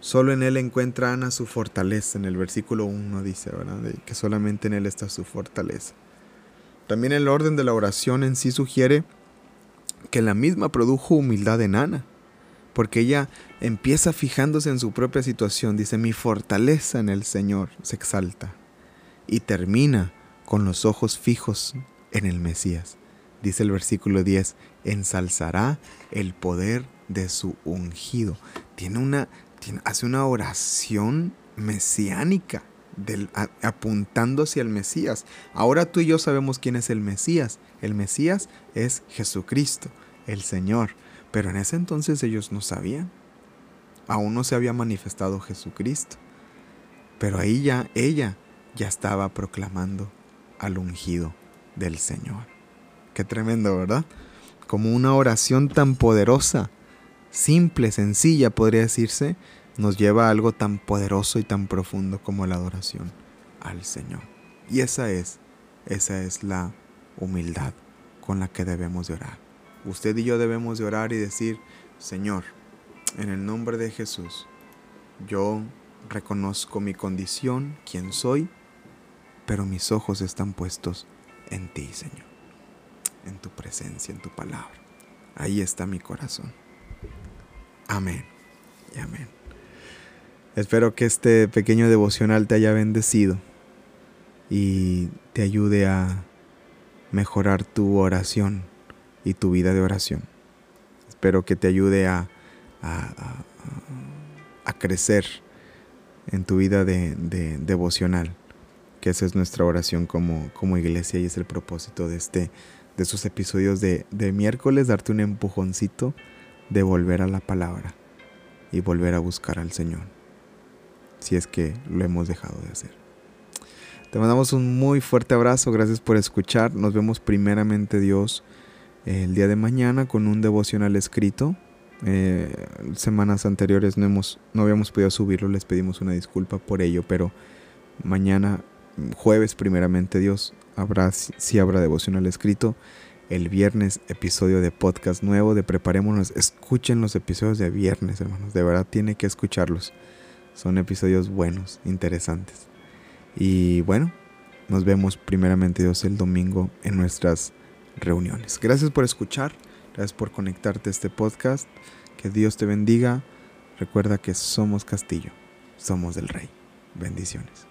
Solo 0.00 0.32
en 0.32 0.42
él 0.42 0.58
encuentra 0.58 1.14
Ana 1.14 1.30
su 1.30 1.46
fortaleza. 1.46 2.18
En 2.18 2.26
el 2.26 2.36
versículo 2.36 2.84
1 2.84 3.22
dice, 3.22 3.50
¿verdad? 3.50 3.80
que 4.04 4.14
solamente 4.14 4.68
en 4.68 4.74
él 4.74 4.84
está 4.84 5.08
su 5.08 5.24
fortaleza. 5.24 5.94
También 6.86 7.14
el 7.14 7.28
orden 7.28 7.56
de 7.56 7.64
la 7.64 7.72
oración 7.72 8.22
en 8.22 8.36
sí 8.36 8.50
sugiere 8.50 9.04
que 10.10 10.20
la 10.20 10.34
misma 10.34 10.70
produjo 10.70 11.14
humildad 11.14 11.62
en 11.62 11.74
Ana 11.74 12.04
porque 12.74 13.00
ella 13.00 13.28
empieza 13.60 14.12
fijándose 14.12 14.68
en 14.68 14.78
su 14.78 14.92
propia 14.92 15.22
situación, 15.22 15.76
dice, 15.76 15.96
mi 15.96 16.12
fortaleza 16.12 16.98
en 16.98 17.08
el 17.08 17.24
Señor 17.24 17.70
se 17.82 17.96
exalta, 17.96 18.54
y 19.26 19.40
termina 19.40 20.12
con 20.44 20.64
los 20.64 20.84
ojos 20.84 21.18
fijos 21.18 21.74
en 22.12 22.26
el 22.26 22.40
Mesías. 22.40 22.98
Dice 23.42 23.62
el 23.62 23.70
versículo 23.70 24.24
10, 24.24 24.56
ensalzará 24.84 25.78
el 26.10 26.34
poder 26.34 26.86
de 27.08 27.28
su 27.28 27.56
ungido. 27.64 28.36
Tiene 28.74 28.98
una, 28.98 29.28
hace 29.84 30.06
una 30.06 30.26
oración 30.26 31.34
mesiánica, 31.56 32.62
del, 32.96 33.28
apuntando 33.62 34.44
hacia 34.44 34.62
el 34.62 34.68
Mesías. 34.68 35.26
Ahora 35.52 35.90
tú 35.90 36.00
y 36.00 36.06
yo 36.06 36.18
sabemos 36.18 36.58
quién 36.58 36.76
es 36.76 36.90
el 36.90 37.00
Mesías. 37.00 37.58
El 37.82 37.94
Mesías 37.94 38.48
es 38.74 39.02
Jesucristo, 39.08 39.90
el 40.26 40.42
Señor. 40.42 40.90
Pero 41.34 41.50
en 41.50 41.56
ese 41.56 41.74
entonces 41.74 42.22
ellos 42.22 42.52
no 42.52 42.60
sabían. 42.60 43.10
Aún 44.06 44.34
no 44.34 44.44
se 44.44 44.54
había 44.54 44.72
manifestado 44.72 45.40
Jesucristo. 45.40 46.14
Pero 47.18 47.40
ahí 47.40 47.60
ya 47.60 47.90
ella 47.96 48.36
ya 48.76 48.86
estaba 48.86 49.28
proclamando 49.34 50.12
al 50.60 50.78
ungido 50.78 51.34
del 51.74 51.98
Señor. 51.98 52.46
Qué 53.14 53.24
tremendo, 53.24 53.76
¿verdad? 53.76 54.04
Como 54.68 54.94
una 54.94 55.12
oración 55.12 55.68
tan 55.68 55.96
poderosa, 55.96 56.70
simple, 57.30 57.90
sencilla, 57.90 58.50
podría 58.50 58.82
decirse, 58.82 59.34
nos 59.76 59.98
lleva 59.98 60.28
a 60.28 60.30
algo 60.30 60.52
tan 60.52 60.78
poderoso 60.78 61.40
y 61.40 61.42
tan 61.42 61.66
profundo 61.66 62.22
como 62.22 62.46
la 62.46 62.54
adoración 62.54 63.10
al 63.60 63.82
Señor. 63.82 64.22
Y 64.70 64.82
esa 64.82 65.10
es, 65.10 65.40
esa 65.86 66.22
es 66.22 66.44
la 66.44 66.72
humildad 67.18 67.74
con 68.20 68.38
la 68.38 68.46
que 68.46 68.64
debemos 68.64 69.08
de 69.08 69.14
orar. 69.14 69.44
Usted 69.84 70.16
y 70.16 70.24
yo 70.24 70.38
debemos 70.38 70.78
de 70.78 70.84
orar 70.84 71.12
y 71.12 71.16
decir, 71.16 71.58
Señor, 71.98 72.44
en 73.18 73.28
el 73.28 73.44
nombre 73.44 73.76
de 73.76 73.90
Jesús, 73.90 74.46
yo 75.26 75.62
reconozco 76.08 76.80
mi 76.80 76.94
condición, 76.94 77.76
quién 77.90 78.12
soy, 78.12 78.48
pero 79.46 79.66
mis 79.66 79.92
ojos 79.92 80.20
están 80.22 80.54
puestos 80.54 81.06
en 81.50 81.68
ti, 81.72 81.90
Señor, 81.92 82.24
en 83.26 83.38
tu 83.38 83.50
presencia, 83.50 84.14
en 84.14 84.22
tu 84.22 84.30
palabra. 84.30 84.72
Ahí 85.36 85.60
está 85.60 85.86
mi 85.86 85.98
corazón. 85.98 86.52
Amén 87.86 88.24
y 88.96 89.00
amén. 89.00 89.28
Espero 90.56 90.94
que 90.94 91.04
este 91.04 91.48
pequeño 91.48 91.88
devocional 91.90 92.46
te 92.46 92.54
haya 92.54 92.72
bendecido 92.72 93.38
y 94.48 95.08
te 95.32 95.42
ayude 95.42 95.86
a 95.86 96.24
mejorar 97.10 97.64
tu 97.64 97.98
oración 97.98 98.62
y 99.24 99.34
tu 99.34 99.50
vida 99.50 99.74
de 99.74 99.80
oración. 99.80 100.22
Espero 101.08 101.44
que 101.44 101.56
te 101.56 101.68
ayude 101.68 102.06
a, 102.06 102.28
a, 102.82 104.72
crecer 104.78 105.24
en 106.26 106.44
tu 106.44 106.58
vida 106.58 106.84
de, 106.84 107.14
devocional, 107.58 108.36
que 109.00 109.10
esa 109.10 109.24
es 109.24 109.34
nuestra 109.34 109.64
oración 109.64 110.06
como, 110.06 110.50
como 110.52 110.76
iglesia 110.76 111.18
y 111.20 111.24
es 111.24 111.36
el 111.38 111.46
propósito 111.46 112.08
de, 112.08 112.16
este, 112.16 112.50
de 112.96 113.02
estos 113.02 113.24
episodios 113.24 113.80
de, 113.80 114.04
de 114.10 114.32
miércoles, 114.32 114.88
darte 114.88 115.12
un 115.12 115.20
empujoncito 115.20 116.14
de 116.68 116.82
volver 116.82 117.22
a 117.22 117.26
la 117.26 117.40
palabra 117.40 117.94
y 118.72 118.80
volver 118.80 119.14
a 119.14 119.18
buscar 119.18 119.58
al 119.58 119.72
Señor, 119.72 120.02
si 121.20 121.36
es 121.36 121.46
que 121.46 121.74
lo 121.88 122.04
hemos 122.04 122.28
dejado 122.28 122.60
de 122.60 122.68
hacer. 122.68 122.90
Te 124.10 124.18
mandamos 124.18 124.52
un 124.52 124.78
muy 124.78 125.00
fuerte 125.00 125.34
abrazo, 125.34 125.72
gracias 125.72 126.00
por 126.00 126.16
escuchar, 126.16 126.74
nos 126.74 126.92
vemos 126.92 127.20
primeramente 127.20 127.98
Dios 128.00 128.44
el 129.06 129.34
día 129.34 129.48
de 129.48 129.56
mañana 129.56 130.06
con 130.06 130.26
un 130.26 130.40
devocional 130.40 130.96
escrito. 130.96 131.56
Eh, 132.06 132.52
semanas 132.94 133.46
anteriores 133.46 133.96
no, 133.96 134.06
hemos, 134.06 134.38
no 134.52 134.62
habíamos 134.62 134.90
podido 134.90 135.10
subirlo, 135.10 135.48
les 135.48 135.64
pedimos 135.64 136.00
una 136.00 136.12
disculpa 136.12 136.58
por 136.58 136.82
ello, 136.82 137.02
pero 137.06 137.32
mañana 138.02 138.60
jueves, 139.16 139.54
primeramente 139.54 140.18
Dios, 140.18 140.54
habrá, 140.76 141.10
si 141.12 141.58
habrá 141.58 141.80
devocional 141.80 142.26
escrito. 142.26 142.76
El 143.30 143.48
viernes, 143.48 144.00
episodio 144.08 144.60
de 144.60 144.70
podcast 144.70 145.22
nuevo 145.22 145.54
de 145.54 145.62
Preparémonos. 145.62 146.32
Escuchen 146.32 147.00
los 147.00 147.16
episodios 147.16 147.56
de 147.56 147.70
viernes, 147.70 148.20
hermanos. 148.20 148.52
De 148.52 148.62
verdad 148.62 148.86
tiene 148.88 149.14
que 149.14 149.26
escucharlos. 149.26 149.94
Son 150.52 150.76
episodios 150.76 151.30
buenos, 151.30 151.80
interesantes. 151.86 152.66
Y 153.34 153.80
bueno, 153.80 154.12
nos 154.68 154.84
vemos 154.84 155.16
primeramente 155.16 155.82
Dios 155.82 156.04
el 156.04 156.18
domingo 156.18 156.70
en 156.82 156.98
nuestras 156.98 157.54
reuniones. 157.96 158.58
Gracias 158.60 158.90
por 158.90 159.04
escuchar. 159.04 159.52
Gracias 159.94 160.12
por 160.12 160.30
conectarte 160.30 160.90
a 160.90 160.92
este 160.92 161.10
podcast. 161.10 161.68
Que 162.16 162.30
Dios 162.30 162.56
te 162.56 162.66
bendiga. 162.66 163.22
Recuerda 163.78 164.18
que 164.18 164.34
somos 164.34 164.84
castillo. 164.84 165.30
Somos 165.76 166.14
del 166.14 166.28
rey. 166.28 166.48
Bendiciones. 166.94 167.66